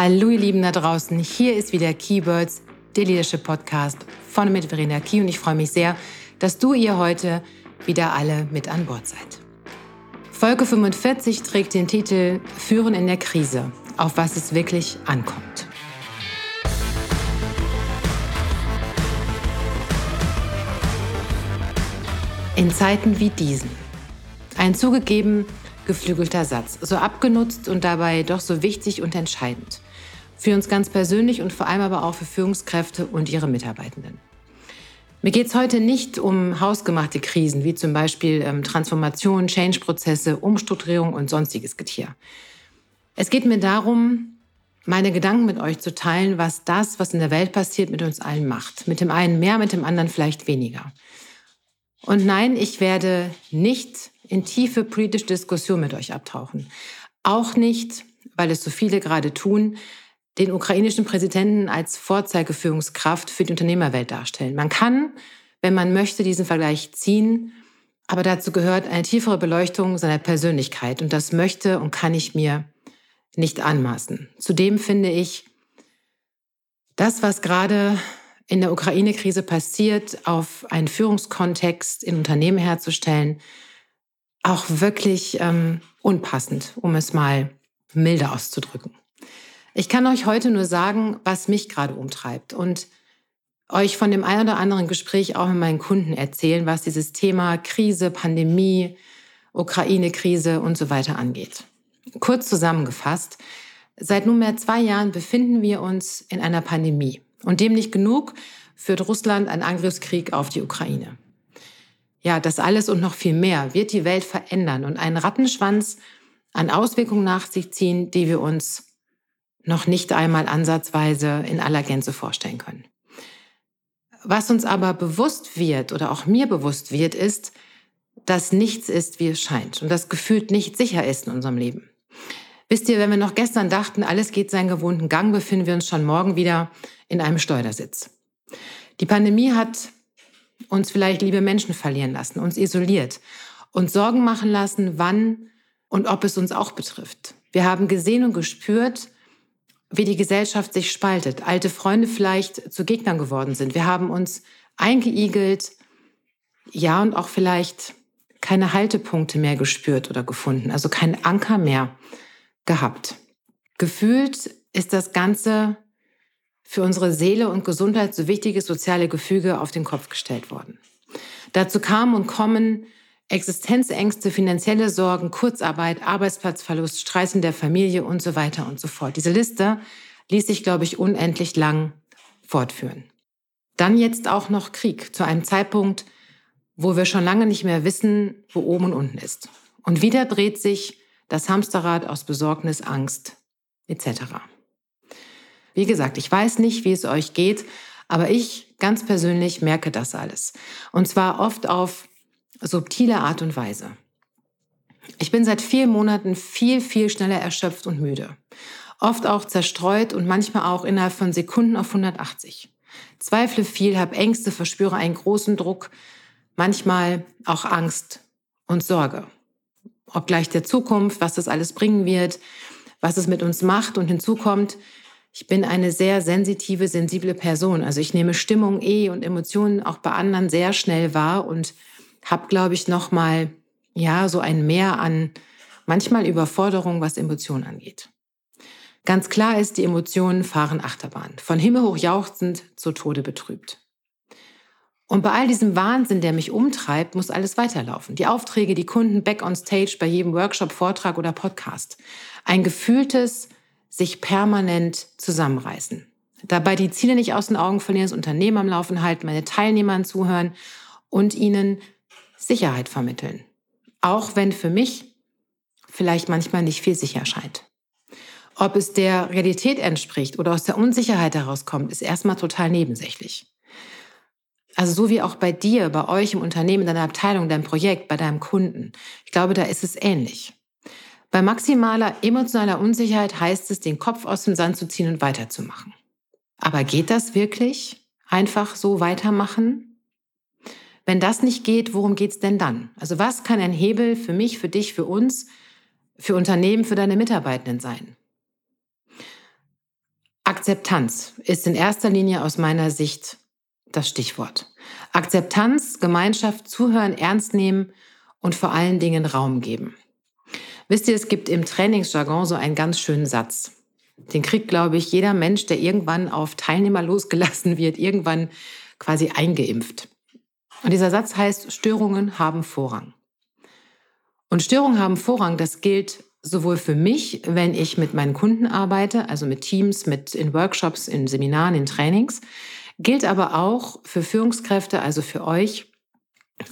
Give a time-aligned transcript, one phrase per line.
[0.00, 2.62] Hallo ihr Lieben da draußen, hier ist wieder Keywords,
[2.94, 3.98] der Leadership Podcast
[4.30, 5.96] von mit Verena Key und ich freue mich sehr,
[6.38, 7.42] dass du ihr heute
[7.84, 9.40] wieder alle mit an Bord seid.
[10.30, 15.66] Folge 45 trägt den Titel Führen in der Krise, auf was es wirklich ankommt.
[22.54, 23.70] In Zeiten wie diesen.
[24.56, 25.44] Ein zugegeben
[25.88, 29.80] geflügelter Satz, so abgenutzt und dabei doch so wichtig und entscheidend.
[30.38, 34.18] Für uns ganz persönlich und vor allem aber auch für Führungskräfte und ihre Mitarbeitenden.
[35.20, 41.12] Mir geht es heute nicht um hausgemachte Krisen, wie zum Beispiel ähm, Transformation, Change-Prozesse, Umstrukturierung
[41.12, 42.14] und sonstiges Getier.
[43.16, 44.38] Es geht mir darum,
[44.86, 48.20] meine Gedanken mit euch zu teilen, was das, was in der Welt passiert, mit uns
[48.20, 48.86] allen macht.
[48.86, 50.92] Mit dem einen mehr, mit dem anderen vielleicht weniger.
[52.02, 56.70] Und nein, ich werde nicht in tiefe politische Diskussion mit euch abtauchen.
[57.24, 58.04] Auch nicht,
[58.36, 59.78] weil es so viele gerade tun,
[60.38, 64.54] den ukrainischen Präsidenten als Vorzeigeführungskraft für die Unternehmerwelt darstellen.
[64.54, 65.12] Man kann,
[65.62, 67.52] wenn man möchte, diesen Vergleich ziehen,
[68.06, 72.64] aber dazu gehört eine tiefere Beleuchtung seiner Persönlichkeit und das möchte und kann ich mir
[73.36, 74.28] nicht anmaßen.
[74.38, 75.44] Zudem finde ich,
[76.96, 77.98] das, was gerade
[78.48, 83.40] in der Ukraine-Krise passiert, auf einen Führungskontext in Unternehmen herzustellen,
[84.42, 87.50] auch wirklich ähm, unpassend, um es mal
[87.92, 88.97] milde auszudrücken.
[89.78, 92.88] Ich kann euch heute nur sagen, was mich gerade umtreibt und
[93.68, 97.58] euch von dem ein oder anderen Gespräch auch mit meinen Kunden erzählen, was dieses Thema
[97.58, 98.96] Krise, Pandemie,
[99.52, 101.62] Ukraine-Krise und so weiter angeht.
[102.18, 103.38] Kurz zusammengefasst,
[103.96, 107.22] seit nunmehr zwei Jahren befinden wir uns in einer Pandemie.
[107.44, 108.34] Und dem nicht genug
[108.74, 111.16] führt Russland einen Angriffskrieg auf die Ukraine.
[112.20, 115.98] Ja, das alles und noch viel mehr wird die Welt verändern und einen Rattenschwanz
[116.52, 118.87] an Auswirkungen nach sich ziehen, die wir uns
[119.64, 122.84] noch nicht einmal ansatzweise in aller Gänze vorstellen können.
[124.24, 127.52] Was uns aber bewusst wird oder auch mir bewusst wird, ist,
[128.26, 131.88] dass nichts ist, wie es scheint und das gefühlt nicht sicher ist in unserem Leben.
[132.68, 135.88] Wisst ihr, wenn wir noch gestern dachten, alles geht seinen gewohnten Gang, befinden wir uns
[135.88, 136.70] schon morgen wieder
[137.08, 138.10] in einem Steuersitz.
[139.00, 139.88] Die Pandemie hat
[140.68, 143.20] uns vielleicht liebe Menschen verlieren lassen, uns isoliert,
[143.70, 145.48] und Sorgen machen lassen, wann
[145.88, 147.34] und ob es uns auch betrifft.
[147.52, 149.08] Wir haben gesehen und gespürt,
[149.90, 153.74] wie die Gesellschaft sich spaltet, alte Freunde vielleicht zu Gegnern geworden sind.
[153.74, 154.42] Wir haben uns
[154.76, 155.72] eingeigelt,
[156.70, 157.94] ja, und auch vielleicht
[158.40, 161.96] keine Haltepunkte mehr gespürt oder gefunden, also keinen Anker mehr
[162.66, 163.16] gehabt.
[163.78, 165.76] Gefühlt ist das Ganze
[166.62, 170.78] für unsere Seele und Gesundheit so wichtige soziale Gefüge auf den Kopf gestellt worden.
[171.52, 172.86] Dazu kamen und kommen
[173.30, 179.16] Existenzängste, finanzielle Sorgen, Kurzarbeit, Arbeitsplatzverlust, Streit in der Familie und so weiter und so fort.
[179.16, 179.80] Diese Liste
[180.30, 181.92] ließ sich, glaube ich, unendlich lang
[182.46, 183.04] fortführen.
[183.76, 186.06] Dann jetzt auch noch Krieg zu einem Zeitpunkt,
[186.74, 189.50] wo wir schon lange nicht mehr wissen, wo oben und unten ist.
[189.82, 193.36] Und wieder dreht sich das Hamsterrad aus Besorgnis, Angst
[193.88, 194.22] etc.
[195.74, 197.64] Wie gesagt, ich weiß nicht, wie es euch geht,
[198.08, 200.54] aber ich ganz persönlich merke das alles.
[200.92, 202.07] Und zwar oft auf
[202.60, 203.90] subtile Art und Weise.
[205.18, 208.36] Ich bin seit vielen Monaten viel, viel schneller erschöpft und müde.
[209.00, 212.72] Oft auch zerstreut und manchmal auch innerhalb von Sekunden auf 180.
[213.18, 215.90] Zweifle viel, habe Ängste, verspüre einen großen Druck,
[216.56, 218.20] manchmal auch Angst
[218.66, 219.26] und Sorge.
[220.06, 222.38] Obgleich der Zukunft, was das alles bringen wird,
[223.00, 224.76] was es mit uns macht und hinzukommt,
[225.32, 227.84] ich bin eine sehr sensitive, sensible Person.
[227.84, 231.74] Also ich nehme Stimmung eh und Emotionen auch bei anderen sehr schnell wahr und
[232.30, 233.50] habe, glaube ich, noch mal
[233.94, 235.30] ja so ein Mehr an
[235.86, 238.08] manchmal Überforderung, was Emotionen angeht.
[239.04, 243.80] Ganz klar ist, die Emotionen fahren Achterbahn, von Himmel hoch jauchzend zu Tode betrübt.
[245.06, 248.14] Und bei all diesem Wahnsinn, der mich umtreibt, muss alles weiterlaufen.
[248.14, 251.96] Die Aufträge, die Kunden back on stage bei jedem Workshop, Vortrag oder Podcast.
[252.44, 253.48] Ein gefühltes
[253.88, 256.06] sich permanent zusammenreißen.
[256.44, 260.04] Dabei die Ziele nicht aus den Augen verlieren, das Unternehmen am Laufen halten, meine Teilnehmern
[260.04, 260.52] zuhören
[261.08, 261.78] und ihnen
[262.38, 263.44] Sicherheit vermitteln.
[264.00, 265.04] Auch wenn für mich
[265.88, 267.64] vielleicht manchmal nicht viel sicher scheint.
[268.54, 273.46] Ob es der Realität entspricht oder aus der Unsicherheit herauskommt, ist erstmal total nebensächlich.
[274.76, 278.16] Also so wie auch bei dir, bei euch im Unternehmen, deiner Abteilung, deinem Projekt, bei
[278.16, 278.92] deinem Kunden.
[279.24, 280.54] Ich glaube, da ist es ähnlich.
[281.30, 285.94] Bei maximaler emotionaler Unsicherheit heißt es, den Kopf aus dem Sand zu ziehen und weiterzumachen.
[286.58, 288.08] Aber geht das wirklich?
[288.28, 289.87] Einfach so weitermachen?
[291.08, 292.90] Wenn das nicht geht, worum geht's denn dann?
[293.00, 295.46] Also was kann ein Hebel für mich, für dich, für uns,
[296.18, 298.14] für Unternehmen, für deine Mitarbeitenden sein?
[300.44, 303.38] Akzeptanz ist in erster Linie aus meiner Sicht
[303.90, 304.70] das Stichwort.
[305.14, 307.94] Akzeptanz, Gemeinschaft, Zuhören, Ernst nehmen
[308.40, 309.94] und vor allen Dingen Raum geben.
[310.88, 313.72] Wisst ihr, es gibt im Trainingsjargon so einen ganz schönen Satz.
[314.18, 318.50] Den kriegt, glaube ich, jeder Mensch, der irgendwann auf Teilnehmer losgelassen wird, irgendwann
[318.98, 320.10] quasi eingeimpft.
[320.82, 323.14] Und dieser Satz heißt, Störungen haben Vorrang.
[324.50, 329.28] Und Störungen haben Vorrang, das gilt sowohl für mich, wenn ich mit meinen Kunden arbeite,
[329.28, 332.40] also mit Teams, mit in Workshops, in Seminaren, in Trainings,
[332.98, 335.92] gilt aber auch für Führungskräfte, also für euch,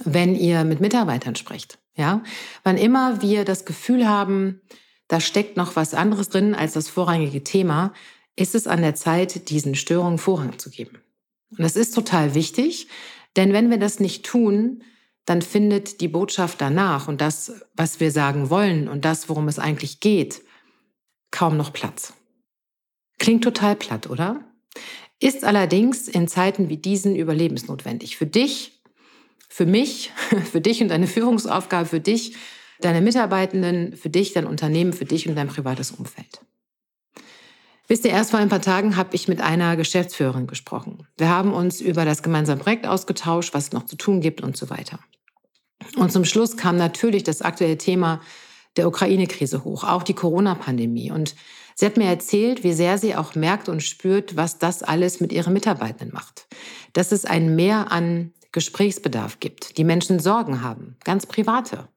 [0.03, 1.79] wenn ihr mit Mitarbeitern sprecht.
[1.95, 2.21] Ja,
[2.63, 4.61] wann immer wir das Gefühl haben,
[5.07, 7.93] da steckt noch was anderes drin als das vorrangige Thema,
[8.35, 10.99] ist es an der Zeit, diesen Störungen Vorrang zu geben.
[11.51, 12.87] Und das ist total wichtig,
[13.37, 14.83] denn wenn wir das nicht tun,
[15.25, 19.59] dann findet die Botschaft danach und das, was wir sagen wollen und das, worum es
[19.59, 20.41] eigentlich geht,
[21.31, 22.13] kaum noch Platz.
[23.19, 24.41] Klingt total platt, oder?
[25.19, 28.17] Ist allerdings in Zeiten wie diesen überlebensnotwendig.
[28.17, 28.81] Für dich,
[29.49, 30.11] für mich,
[30.51, 32.37] für dich und deine Führungsaufgabe, für dich,
[32.79, 36.39] deine Mitarbeitenden, für dich, dein Unternehmen, für dich und dein privates Umfeld.
[37.87, 41.07] Wisst ihr, erst vor ein paar Tagen habe ich mit einer Geschäftsführerin gesprochen.
[41.17, 44.57] Wir haben uns über das gemeinsame Projekt ausgetauscht, was es noch zu tun gibt und
[44.57, 44.99] so weiter.
[45.95, 48.19] Und zum Schluss kam natürlich das aktuelle Thema
[48.75, 51.11] der Ukraine-Krise hoch, auch die Corona-Pandemie.
[51.11, 51.35] Und
[51.75, 55.31] sie hat mir erzählt, wie sehr sie auch merkt und spürt, was das alles mit
[55.31, 56.47] ihren Mitarbeitenden macht.
[56.91, 61.87] Dass es ein Mehr an Gesprächsbedarf gibt, die Menschen Sorgen haben, ganz private,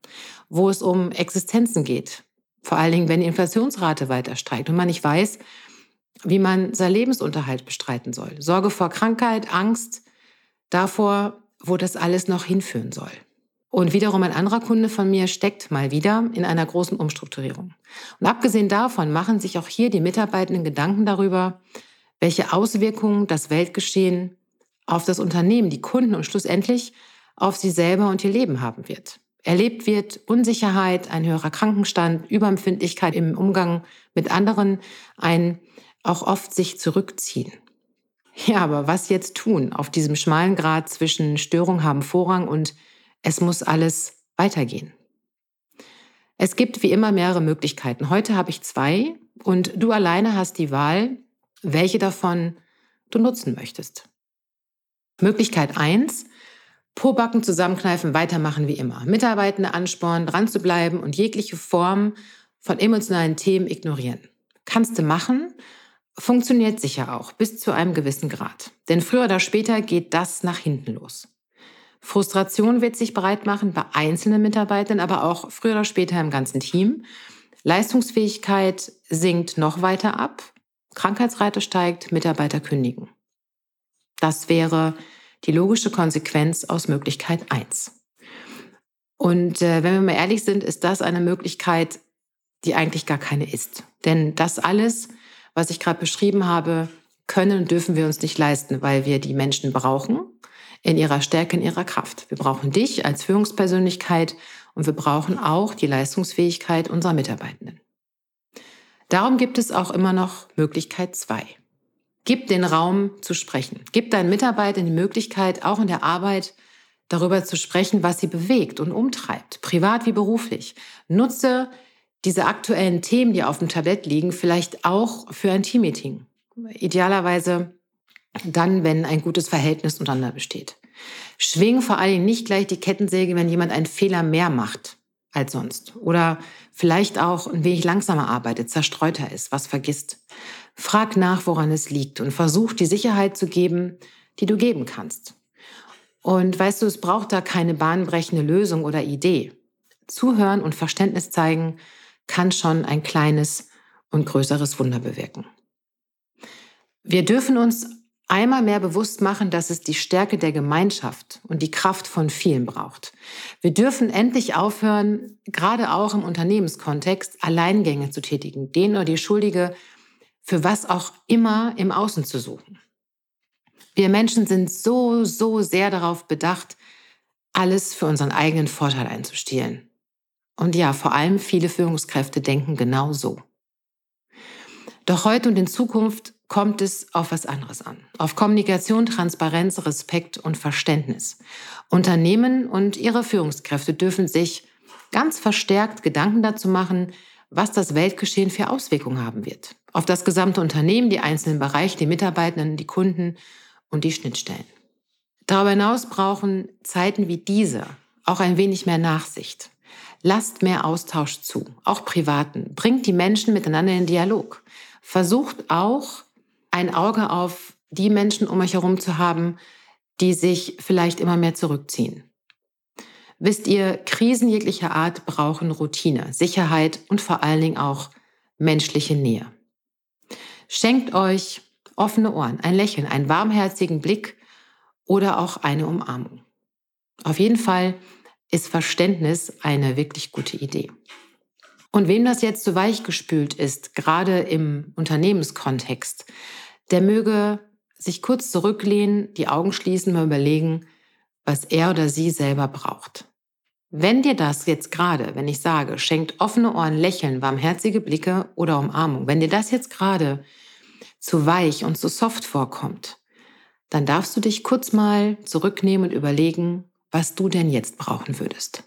[0.48, 2.22] wo es um Existenzen geht,
[2.62, 5.38] vor allen Dingen, wenn die Inflationsrate weiter steigt und man nicht weiß,
[6.25, 8.34] wie man seinen Lebensunterhalt bestreiten soll.
[8.38, 10.02] Sorge vor Krankheit, Angst
[10.69, 13.11] davor, wo das alles noch hinführen soll.
[13.70, 17.72] Und wiederum ein anderer Kunde von mir steckt mal wieder in einer großen Umstrukturierung.
[18.19, 21.61] Und abgesehen davon machen sich auch hier die Mitarbeitenden Gedanken darüber,
[22.19, 24.37] welche Auswirkungen das Weltgeschehen
[24.87, 26.93] auf das Unternehmen, die Kunden und schlussendlich
[27.37, 29.20] auf sie selber und ihr Leben haben wird.
[29.43, 33.84] Erlebt wird Unsicherheit, ein höherer Krankenstand, Überempfindlichkeit im Umgang
[34.14, 34.81] mit anderen,
[35.16, 35.61] ein
[36.02, 37.52] auch oft sich zurückziehen.
[38.47, 42.75] Ja, aber was jetzt tun auf diesem schmalen Grad zwischen Störung haben Vorrang und
[43.23, 44.93] es muss alles weitergehen.
[46.38, 48.08] Es gibt wie immer mehrere Möglichkeiten.
[48.08, 49.14] Heute habe ich zwei
[49.44, 51.19] und du alleine hast die Wahl,
[51.61, 52.56] welche davon
[53.11, 54.08] du nutzen möchtest.
[55.20, 56.25] Möglichkeit eins:
[56.94, 59.05] Pobacken zusammenkneifen, weitermachen wie immer.
[59.05, 62.14] Mitarbeitende anspornen, dran zu bleiben und jegliche Form
[62.58, 64.20] von emotionalen Themen ignorieren.
[64.64, 65.52] Kannst du machen,
[66.20, 68.72] funktioniert sicher auch bis zu einem gewissen Grad.
[68.88, 71.28] Denn früher oder später geht das nach hinten los.
[72.00, 76.61] Frustration wird sich breit machen bei einzelnen Mitarbeitern, aber auch früher oder später im ganzen
[76.61, 77.05] Team.
[77.62, 80.43] Leistungsfähigkeit sinkt noch weiter ab.
[80.94, 83.08] Krankheitsrate steigt, Mitarbeiter kündigen.
[84.19, 84.94] Das wäre
[85.44, 87.93] die logische Konsequenz aus Möglichkeit 1.
[89.16, 92.00] Und äh, wenn wir mal ehrlich sind, ist das eine Möglichkeit,
[92.64, 93.84] die eigentlich gar keine ist.
[94.05, 95.08] Denn das alles,
[95.55, 96.88] was ich gerade beschrieben habe,
[97.26, 100.20] können und dürfen wir uns nicht leisten, weil wir die Menschen brauchen
[100.82, 102.29] in ihrer Stärke, in ihrer Kraft.
[102.29, 104.35] Wir brauchen dich als Führungspersönlichkeit
[104.75, 107.81] und wir brauchen auch die Leistungsfähigkeit unserer Mitarbeitenden.
[109.08, 111.45] Darum gibt es auch immer noch Möglichkeit zwei.
[112.25, 113.80] Gib den Raum zu sprechen.
[113.92, 116.54] Gib deinen Mitarbeitern die Möglichkeit, auch in der Arbeit
[117.09, 120.76] darüber zu sprechen, was sie bewegt und umtreibt, privat wie beruflich.
[121.09, 121.69] Nutze
[122.25, 126.27] diese aktuellen Themen, die auf dem Tablett liegen, vielleicht auch für ein Teammeeting.
[126.75, 127.75] Idealerweise
[128.45, 130.77] dann, wenn ein gutes Verhältnis untereinander besteht.
[131.39, 134.99] Schwing vor allen Dingen nicht gleich die Kettensäge, wenn jemand einen Fehler mehr macht
[135.33, 136.39] als sonst oder
[136.73, 140.19] vielleicht auch ein wenig langsamer arbeitet, zerstreuter ist, was vergisst.
[140.75, 143.99] Frag nach, woran es liegt und versuch die Sicherheit zu geben,
[144.39, 145.35] die du geben kannst.
[146.23, 149.53] Und weißt du, es braucht da keine bahnbrechende Lösung oder Idee.
[150.07, 151.77] Zuhören und Verständnis zeigen
[152.30, 153.68] kann schon ein kleines
[154.10, 155.44] und größeres Wunder bewirken.
[157.02, 157.87] Wir dürfen uns
[158.28, 162.66] einmal mehr bewusst machen, dass es die Stärke der Gemeinschaft und die Kraft von vielen
[162.66, 163.12] braucht.
[163.60, 169.75] Wir dürfen endlich aufhören, gerade auch im Unternehmenskontext, Alleingänge zu tätigen, den oder die Schuldige
[170.42, 172.78] für was auch immer im Außen zu suchen.
[173.96, 176.76] Wir Menschen sind so, so sehr darauf bedacht,
[177.52, 179.89] alles für unseren eigenen Vorteil einzustehlen.
[180.61, 183.38] Und ja, vor allem viele Führungskräfte denken genau so.
[185.07, 187.97] Doch heute und in Zukunft kommt es auf was anderes an.
[188.19, 191.38] Auf Kommunikation, Transparenz, Respekt und Verständnis.
[191.88, 194.69] Unternehmen und ihre Führungskräfte dürfen sich
[195.12, 197.12] ganz verstärkt Gedanken dazu machen,
[197.49, 199.76] was das Weltgeschehen für Auswirkungen haben wird.
[199.95, 203.38] Auf das gesamte Unternehmen, die einzelnen Bereiche, die Mitarbeitenden, die Kunden
[203.88, 204.67] und die Schnittstellen.
[205.47, 207.87] Darüber hinaus brauchen Zeiten wie diese
[208.26, 209.71] auch ein wenig mehr Nachsicht.
[210.23, 212.75] Lasst mehr Austausch zu, auch privaten.
[212.75, 214.62] Bringt die Menschen miteinander in Dialog.
[215.00, 216.25] Versucht auch
[216.71, 219.59] ein Auge auf die Menschen um euch herum zu haben,
[220.21, 222.25] die sich vielleicht immer mehr zurückziehen.
[223.39, 228.11] Wisst ihr, Krisen jeglicher Art brauchen Routine, Sicherheit und vor allen Dingen auch
[228.59, 229.47] menschliche Nähe.
[230.69, 231.62] Schenkt euch
[231.97, 234.37] offene Ohren, ein Lächeln, einen warmherzigen Blick
[235.07, 236.43] oder auch eine Umarmung.
[237.25, 237.95] Auf jeden Fall
[238.50, 240.90] ist Verständnis eine wirklich gute Idee.
[241.92, 246.25] Und wem das jetzt zu weich gespült ist, gerade im Unternehmenskontext,
[246.90, 247.59] der möge
[247.99, 250.87] sich kurz zurücklehnen, die Augen schließen, mal überlegen,
[251.45, 253.26] was er oder sie selber braucht.
[253.90, 258.78] Wenn dir das jetzt gerade, wenn ich sage, schenkt offene Ohren, Lächeln, warmherzige Blicke oder
[258.78, 260.45] Umarmung, wenn dir das jetzt gerade
[261.19, 263.19] zu weich und zu soft vorkommt,
[263.90, 268.85] dann darfst du dich kurz mal zurücknehmen und überlegen, was du denn jetzt brauchen würdest.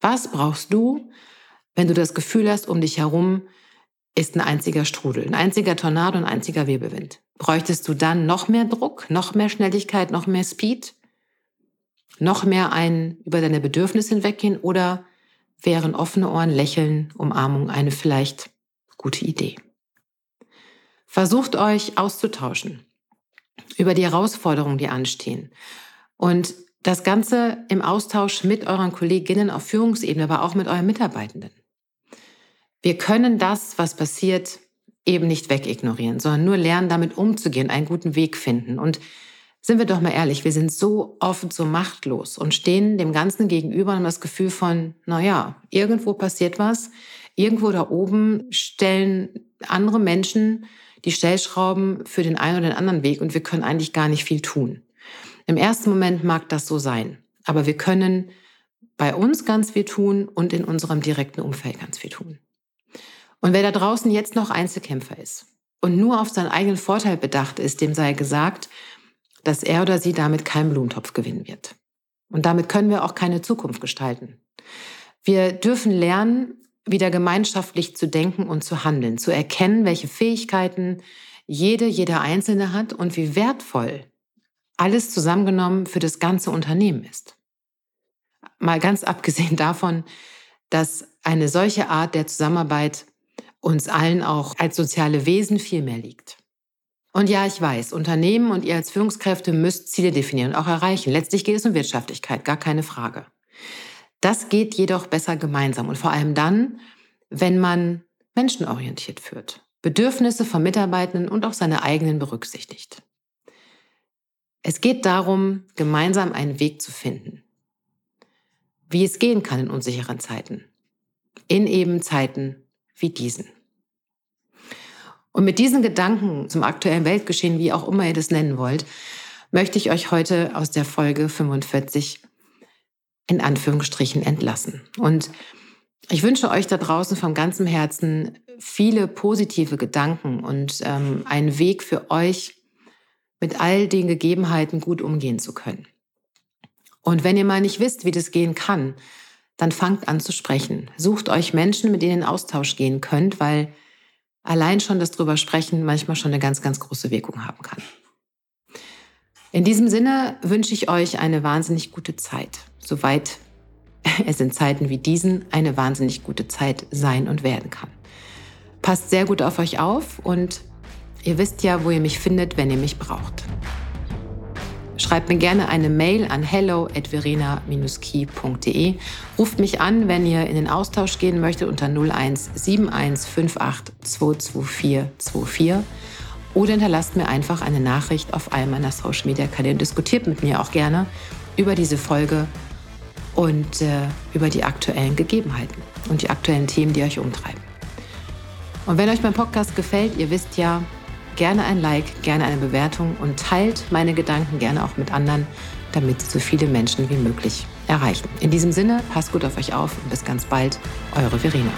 [0.00, 1.10] Was brauchst du,
[1.74, 3.42] wenn du das Gefühl hast, um dich herum
[4.14, 7.22] ist ein einziger Strudel, ein einziger Tornado, ein einziger Wirbelwind?
[7.38, 10.94] Bräuchtest du dann noch mehr Druck, noch mehr Schnelligkeit, noch mehr Speed?
[12.18, 15.04] Noch mehr ein über deine Bedürfnisse hinweggehen oder
[15.60, 18.50] wären offene Ohren, Lächeln, Umarmung eine vielleicht
[18.98, 19.56] gute Idee?
[21.06, 22.86] Versucht euch auszutauschen
[23.76, 25.52] über die Herausforderungen, die anstehen.
[26.16, 31.50] Und das Ganze im Austausch mit euren Kolleginnen auf Führungsebene, aber auch mit euren Mitarbeitenden.
[32.82, 34.58] Wir können das, was passiert,
[35.06, 38.78] eben nicht wegignorieren, sondern nur lernen, damit umzugehen, einen guten Weg finden.
[38.78, 39.00] Und
[39.60, 43.46] sind wir doch mal ehrlich, wir sind so oft so machtlos und stehen dem Ganzen
[43.46, 46.90] gegenüber und haben das Gefühl von, na ja, irgendwo passiert was,
[47.36, 49.28] irgendwo da oben stellen
[49.68, 50.66] andere Menschen
[51.04, 54.24] die Stellschrauben für den einen oder den anderen Weg und wir können eigentlich gar nicht
[54.24, 54.82] viel tun.
[55.52, 58.30] Im ersten Moment mag das so sein, aber wir können
[58.96, 62.38] bei uns ganz viel tun und in unserem direkten Umfeld ganz viel tun.
[63.42, 65.44] Und wer da draußen jetzt noch Einzelkämpfer ist
[65.82, 68.70] und nur auf seinen eigenen Vorteil bedacht ist, dem sei gesagt,
[69.44, 71.74] dass er oder sie damit keinen Blumentopf gewinnen wird.
[72.30, 74.40] Und damit können wir auch keine Zukunft gestalten.
[75.22, 81.02] Wir dürfen lernen, wieder gemeinschaftlich zu denken und zu handeln, zu erkennen, welche Fähigkeiten
[81.46, 84.06] jede, jeder Einzelne hat und wie wertvoll
[84.82, 87.36] alles zusammengenommen für das ganze Unternehmen ist.
[88.58, 90.02] Mal ganz abgesehen davon,
[90.70, 93.06] dass eine solche Art der Zusammenarbeit
[93.60, 96.38] uns allen auch als soziale Wesen viel mehr liegt.
[97.12, 101.12] Und ja, ich weiß, Unternehmen und ihr als Führungskräfte müsst Ziele definieren und auch erreichen.
[101.12, 103.26] Letztlich geht es um Wirtschaftlichkeit, gar keine Frage.
[104.20, 106.80] Das geht jedoch besser gemeinsam und vor allem dann,
[107.30, 108.02] wenn man
[108.34, 113.02] menschenorientiert führt, Bedürfnisse von Mitarbeitenden und auch seine eigenen berücksichtigt.
[114.62, 117.42] Es geht darum, gemeinsam einen Weg zu finden,
[118.88, 120.64] wie es gehen kann in unsicheren Zeiten,
[121.48, 122.56] in eben Zeiten
[122.94, 123.46] wie diesen.
[125.32, 128.84] Und mit diesen Gedanken zum aktuellen Weltgeschehen, wie auch immer ihr das nennen wollt,
[129.50, 132.20] möchte ich euch heute aus der Folge 45
[133.26, 134.82] in Anführungsstrichen entlassen.
[134.98, 135.30] Und
[136.10, 141.82] ich wünsche euch da draußen von ganzem Herzen viele positive Gedanken und ähm, einen Weg
[141.82, 142.61] für euch,
[143.42, 145.88] mit all den Gegebenheiten gut umgehen zu können.
[147.02, 148.94] Und wenn ihr mal nicht wisst, wie das gehen kann,
[149.56, 150.92] dann fangt an zu sprechen.
[150.96, 153.72] Sucht euch Menschen, mit denen ihr in Austausch gehen könnt, weil
[154.44, 157.82] allein schon das drüber sprechen manchmal schon eine ganz, ganz große Wirkung haben kann.
[159.50, 163.38] In diesem Sinne wünsche ich euch eine wahnsinnig gute Zeit, soweit
[164.26, 167.90] es in Zeiten wie diesen eine wahnsinnig gute Zeit sein und werden kann.
[168.82, 170.62] Passt sehr gut auf euch auf und
[171.24, 173.44] Ihr wisst ja, wo ihr mich findet, wenn ihr mich braucht.
[174.96, 178.94] Schreibt mir gerne eine Mail an hello@verena-key.de.
[179.38, 185.86] Ruft mich an, wenn ihr in den Austausch gehen möchtet unter 01 7158 22424
[186.54, 190.42] oder hinterlasst mir einfach eine Nachricht auf einem meiner Social Media Kanäle und diskutiert mit
[190.42, 191.06] mir auch gerne
[191.56, 192.46] über diese Folge
[193.34, 194.02] und äh,
[194.34, 197.60] über die aktuellen Gegebenheiten und die aktuellen Themen, die euch umtreiben.
[198.86, 200.82] Und wenn euch mein Podcast gefällt, ihr wisst ja,
[201.36, 205.46] gerne ein Like, gerne eine Bewertung und teilt meine Gedanken gerne auch mit anderen,
[205.92, 208.28] damit sie so viele Menschen wie möglich erreichen.
[208.40, 210.78] In diesem Sinne, passt gut auf euch auf und bis ganz bald,
[211.14, 211.72] eure Verena.